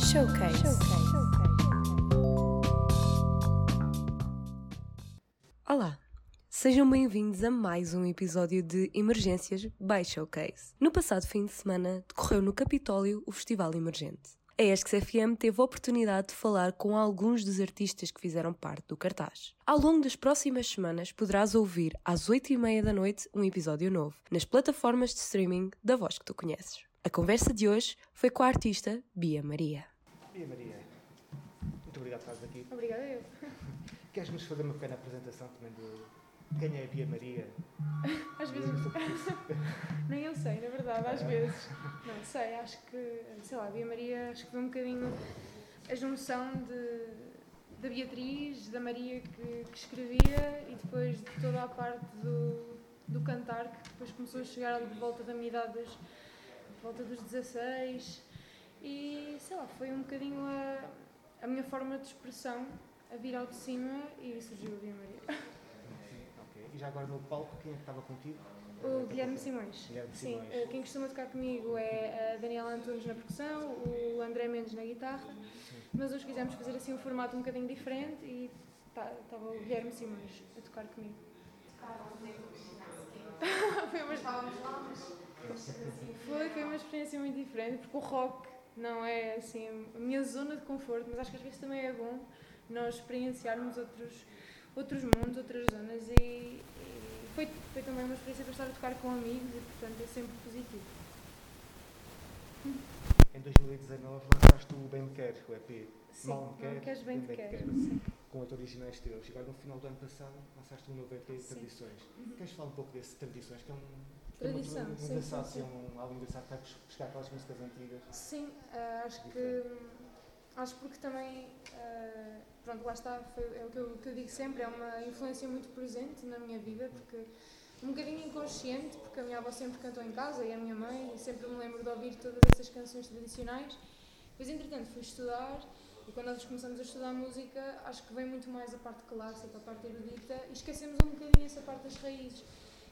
[0.00, 0.64] Showcase.
[5.68, 5.98] Olá,
[6.48, 10.74] sejam bem-vindos a mais um episódio de Emergências by Showcase.
[10.80, 14.30] No passado fim de semana decorreu no Capitólio o Festival Emergente.
[14.58, 18.96] A ESC-FM teve a oportunidade de falar com alguns dos artistas que fizeram parte do
[18.96, 19.54] cartaz.
[19.66, 24.44] Ao longo das próximas semanas poderás ouvir às 8h30 da noite um episódio novo, nas
[24.44, 26.89] plataformas de streaming da voz que tu conheces.
[27.02, 29.86] A conversa de hoje foi com a artista Bia Maria.
[30.34, 30.76] Bia Maria,
[31.62, 32.66] muito obrigado por estares aqui.
[32.70, 33.22] Obrigada eu.
[34.12, 37.48] Queres-nos fazer uma pequena apresentação também de quem é a Bia Maria?
[38.38, 38.70] Às vezes.
[40.10, 41.70] Nem eu sei, na verdade, às vezes.
[42.04, 45.10] Não sei, acho que, sei lá, a Bia Maria, acho que foi um bocadinho
[45.88, 51.68] a junção de, da Beatriz, da Maria que, que escrevia e depois de toda a
[51.68, 52.76] parte do,
[53.08, 55.86] do cantar, que depois começou a chegar de volta da minha idade, de
[56.82, 58.22] volta dos 16.
[58.82, 60.84] E sei lá, foi um bocadinho a,
[61.42, 62.66] a minha forma de expressão
[63.12, 65.20] a vir ao de cima e surgiu a Bia Maria.
[66.48, 66.64] Ok.
[66.74, 68.38] E já agora no palco, quem é que estava contigo?
[68.82, 69.86] O Guilherme Simões.
[69.88, 70.48] Guilherme Sim, Simões.
[70.54, 74.82] eh, quem costuma tocar comigo é a Daniela Antunes na percussão, o André Mendes na
[74.82, 75.28] guitarra,
[75.92, 78.50] mas hoje quisemos fazer assim um formato um bocadinho diferente e
[78.94, 81.14] tá- estava o Guilherme Simões a tocar comigo.
[83.90, 84.16] foi, uma,
[86.26, 90.56] foi, foi uma experiência muito diferente, porque o rock não é assim a minha zona
[90.56, 92.20] de conforto, mas acho que às vezes também é bom
[92.68, 94.26] nós experienciarmos outros,
[94.76, 96.60] outros mundos, outras zonas e, e
[97.34, 100.32] foi, foi também uma experiência para estar a tocar com amigos e portanto é sempre
[100.44, 101.00] positivo.
[103.34, 105.88] Em 2019 lançaste o Bem Me Quer, o EP.
[106.12, 107.50] Sim, Mal Me Quer, queres bem Me quer.
[107.50, 107.64] Quer.
[108.30, 109.26] Com oito originais teus.
[109.26, 111.42] E agora no final do ano passado lançaste um novo EP de.
[111.42, 112.02] Tradições.
[112.18, 112.34] Uhum.
[112.36, 113.78] Queres falar um pouco desse Tradições, que é um.
[114.40, 115.60] Tradição, muito sim, engraçado, sim, sim.
[115.60, 118.00] é um álbum engraçado vai buscar aquelas músicas antigas.
[118.10, 119.62] Sim, ah, acho que
[120.56, 124.28] acho porque também ah, pronto, lá está, foi, é o que eu, que eu digo
[124.28, 127.24] sempre, é uma influência muito presente na minha vida, porque
[127.82, 131.12] um bocadinho inconsciente, porque a minha avó sempre cantou em casa e a minha mãe,
[131.14, 133.76] e sempre me lembro de ouvir todas essas canções tradicionais.
[134.30, 135.60] Depois, entretanto, fui estudar
[136.08, 139.56] e quando nós começamos a estudar música, acho que vem muito mais a parte clássica,
[139.56, 142.44] a parte erudita e esquecemos um bocadinho essa parte das raízes,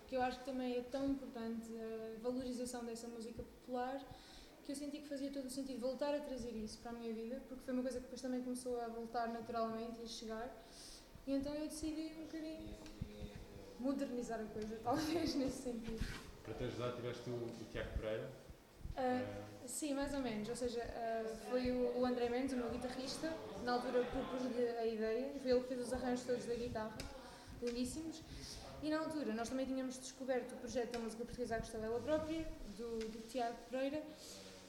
[0.08, 4.00] que eu acho que também é tão importante a valorização dessa música popular
[4.64, 7.12] que eu senti que fazia todo o sentido voltar a trazer isso para a minha
[7.12, 10.66] vida, porque foi uma coisa que depois também começou a voltar naturalmente e a chegar.
[11.26, 12.76] E então eu decidi um bocadinho
[13.78, 16.04] modernizar a coisa, talvez nesse sentido.
[16.42, 18.30] Para te ajudar, tiveste o, o Tiago Pereira.
[18.96, 20.48] Eh, sim, mais ou menos.
[20.48, 23.32] Ou seja, ah, foi o, o André Mendes, o meu guitarrista,
[23.64, 26.96] na altura propus-lhe a ideia, foi ele que fez os arranjos todos da guitarra,
[27.62, 28.22] lindíssimos.
[28.82, 32.00] E na altura nós também tínhamos descoberto o projeto da música portuguesa à custa dela
[32.00, 32.46] própria,
[32.76, 34.02] do, do Tiago Pereira,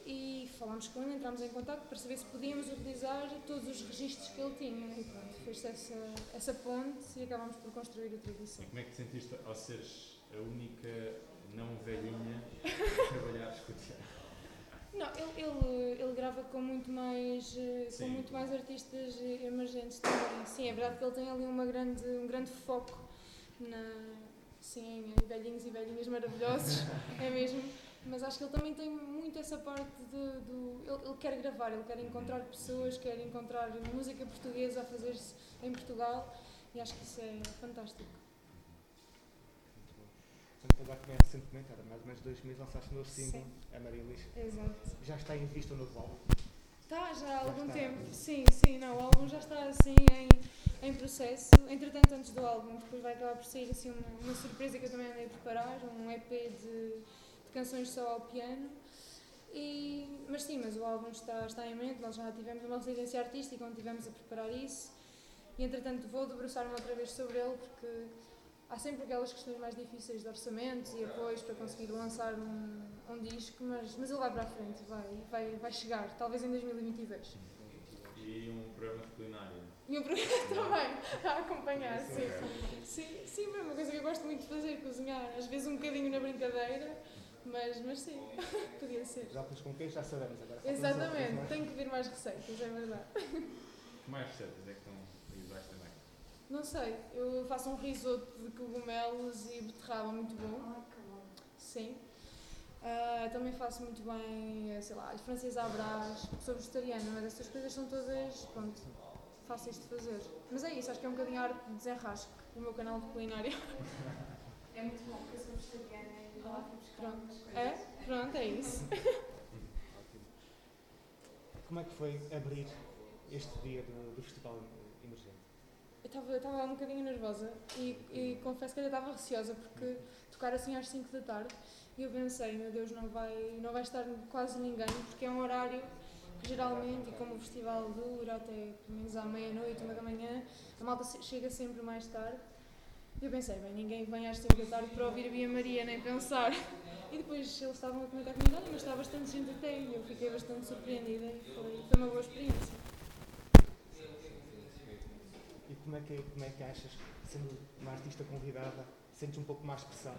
[0.06, 4.30] e falámos com ele, entramos em contato para saber se podíamos utilizar todos os registros
[4.30, 5.00] que ele tinha.
[5.00, 8.66] E pronto, fez-se essa, essa ponte e acabámos por construir a tradição.
[8.66, 11.14] e como é que te sentiste ao seres a única
[11.54, 14.19] não velhinha a trabalhares com o Tiago?
[14.94, 18.10] Não, ele, ele, ele grava com muito mais eh, com Sim.
[18.10, 20.46] muito mais artistas eh, emergentes também.
[20.46, 22.98] Sim, é verdade que ele tem ali uma grande, um grande foco
[23.60, 24.16] na
[24.60, 26.84] sim, em velhinhos e velhinhas maravilhosos,
[27.22, 27.62] é mesmo.
[28.06, 30.82] Mas acho que ele também tem muito essa parte de, do.
[30.86, 35.72] Ele, ele quer gravar, ele quer encontrar pessoas, quer encontrar música portuguesa a fazer-se em
[35.72, 36.34] Portugal
[36.74, 38.10] e acho que isso é fantástico.
[40.62, 43.76] Portanto, agora também recentemente, há mais ou menos dois meses, lançaste um novo single, Sim.
[43.76, 44.22] Amarilis.
[44.36, 44.98] Exato.
[45.04, 46.18] Já está em vista o novo álbum.
[46.82, 47.74] Está já há algum está.
[47.74, 51.52] tempo, sim, sim, não, o álbum já está assim em, em processo.
[51.70, 54.90] Entretanto, antes do álbum, depois vai acabar por sair assim uma, uma surpresa que eu
[54.90, 58.70] também andei a preparar, um EP de, de canções só ao piano.
[59.54, 63.20] E, mas sim, mas o álbum está, está em mente, nós já tivemos uma residência
[63.20, 64.92] artística onde tivemos a preparar isso.
[65.58, 68.06] E entretanto vou debruçar-me outra vez sobre ele porque
[68.70, 73.20] há sempre aquelas questões mais difíceis de orçamentos e apoios para conseguir lançar um, um
[73.22, 77.38] disco, mas, mas ele vai para a frente, vai, vai, vai chegar, talvez em 2022.
[78.18, 79.64] E um programa de culinária.
[79.88, 82.30] E um programa também a acompanhar, sim.
[82.84, 85.34] Sim, sim, é uma coisa que eu gosto muito de fazer, cozinhar.
[85.36, 86.96] Às vezes um bocadinho na brincadeira,
[87.44, 88.22] mas, mas sim,
[88.80, 89.28] podia ser.
[89.32, 90.62] Já depois com quem já sabemos agora.
[90.64, 93.04] Exatamente, tenho que vir mais receitas, é verdade.
[93.16, 94.99] Que mais receitas é que estão?
[96.50, 100.84] Não sei, eu faço um risoto de cogumelos e beterraba muito bom.
[101.58, 101.96] Sim.
[102.82, 107.26] Ah, também faço muito bem, eh, sei lá, as francesas à brás, sou vegetariana, mas
[107.26, 108.82] essas coisas são todas, pronto,
[109.48, 110.22] fáceis de fazer.
[110.50, 113.00] Mas é isso, acho que é um bocadinho a arte de desenrasque, o meu canal
[113.02, 113.52] de culinária.
[114.76, 117.28] É muito bom, porque eu sou vegetariana e lá fui buscar Pronto.
[117.28, 117.54] coisas.
[117.54, 118.06] É?
[118.06, 118.86] Pronto, é isso.
[118.86, 120.26] Ótimo.
[121.68, 122.68] como é que foi abrir
[123.30, 124.58] este dia do, do Festival
[125.04, 125.49] Emergente?
[126.04, 129.98] Eu estava um bocadinho nervosa e, e confesso que ainda estava receosa porque
[130.32, 131.56] tocar assim às 5 da tarde
[131.98, 135.40] e eu pensei, meu Deus, não vai, não vai estar quase ninguém porque é um
[135.40, 135.82] horário
[136.42, 140.42] que geralmente, e como o festival dura até pelo menos à meia-noite, uma da manhã,
[140.80, 142.38] a malta chega sempre mais tarde.
[143.22, 145.84] E eu pensei, bem, ninguém vem às 5 da tarde para ouvir a Bia Maria,
[145.84, 146.54] nem pensar.
[147.12, 150.30] E depois eles estavam a comentar comigo, mas está bastante gente até, e eu fiquei
[150.30, 152.89] bastante surpreendida e foi, foi uma boa experiência.
[155.70, 156.92] E como é que, como é que achas,
[157.28, 158.84] sendo uma artista convidada,
[159.14, 160.16] sentes um pouco mais pressão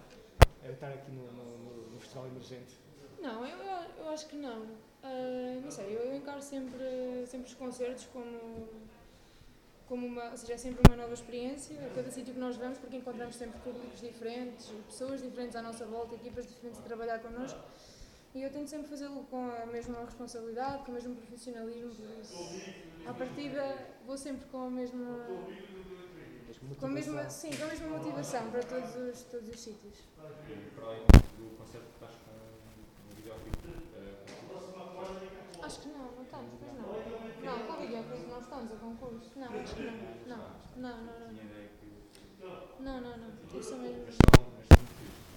[0.64, 2.76] a estar aqui no, no, no- Festival Emergente?
[3.20, 3.56] Não, eu,
[3.98, 4.66] eu, acho que não.
[5.02, 8.68] Ah, não sei, eu, eu encaro sempre, sempre os concertos como,
[9.88, 10.30] como uma.
[10.30, 11.76] Ou seja, é sempre uma nova experiência.
[11.84, 15.84] A cada sítio que nós vamos, porque encontramos sempre públicos diferentes, pessoas diferentes à nossa
[15.84, 17.58] volta, equipas diferentes a trabalhar connosco.
[18.34, 21.94] E eu tento sempre fazê-lo com a mesma responsabilidade, com o mesmo profissionalismo.
[21.94, 22.74] Por isso,
[23.06, 25.26] à partida, vou sempre com a mesma.
[26.78, 29.98] Com a mesma, sim, com a mesma motivação para todos os, todos os sítios.
[30.16, 32.30] Para do concerto, estás com
[33.96, 34.14] eh,
[35.62, 36.88] Acho que não, não estamos, pois não.
[37.44, 39.30] Não, com o videoclipe não estamos a concurso.
[39.36, 39.92] Não, acho que não.
[40.26, 40.36] Não,
[40.76, 41.34] não, não, não.
[41.80, 42.00] que.
[42.82, 43.58] Não, não, não.
[43.58, 44.18] Isso mesmo fixe.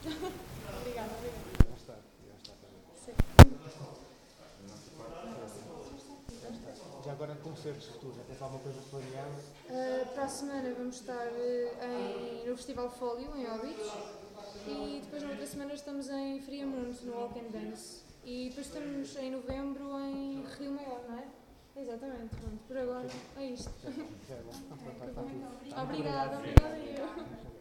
[0.04, 1.44] Obrigada, obrigada.
[1.70, 1.96] Já está,
[2.28, 2.54] já está.
[2.56, 2.82] também.
[2.96, 3.14] Sim.
[3.38, 3.54] Da
[4.68, 5.24] nossa parte,
[7.06, 9.30] Já agora concertos futuros, já tens alguma coisa planeada?
[9.70, 13.88] Uh, para a semana vamos estar uh, em, no Festival Fólio, em Óbidos.
[14.68, 18.04] E depois na outra semana estamos em Friamundo, no Walk and Dance.
[18.26, 21.28] E depois estamos em novembro em Rio Maior, não é?
[21.76, 22.60] Exatamente, pronto.
[22.68, 23.08] Por agora
[23.38, 23.72] é isto.
[23.82, 24.08] Tudo.
[25.82, 27.53] Obrigada, obrigada eu.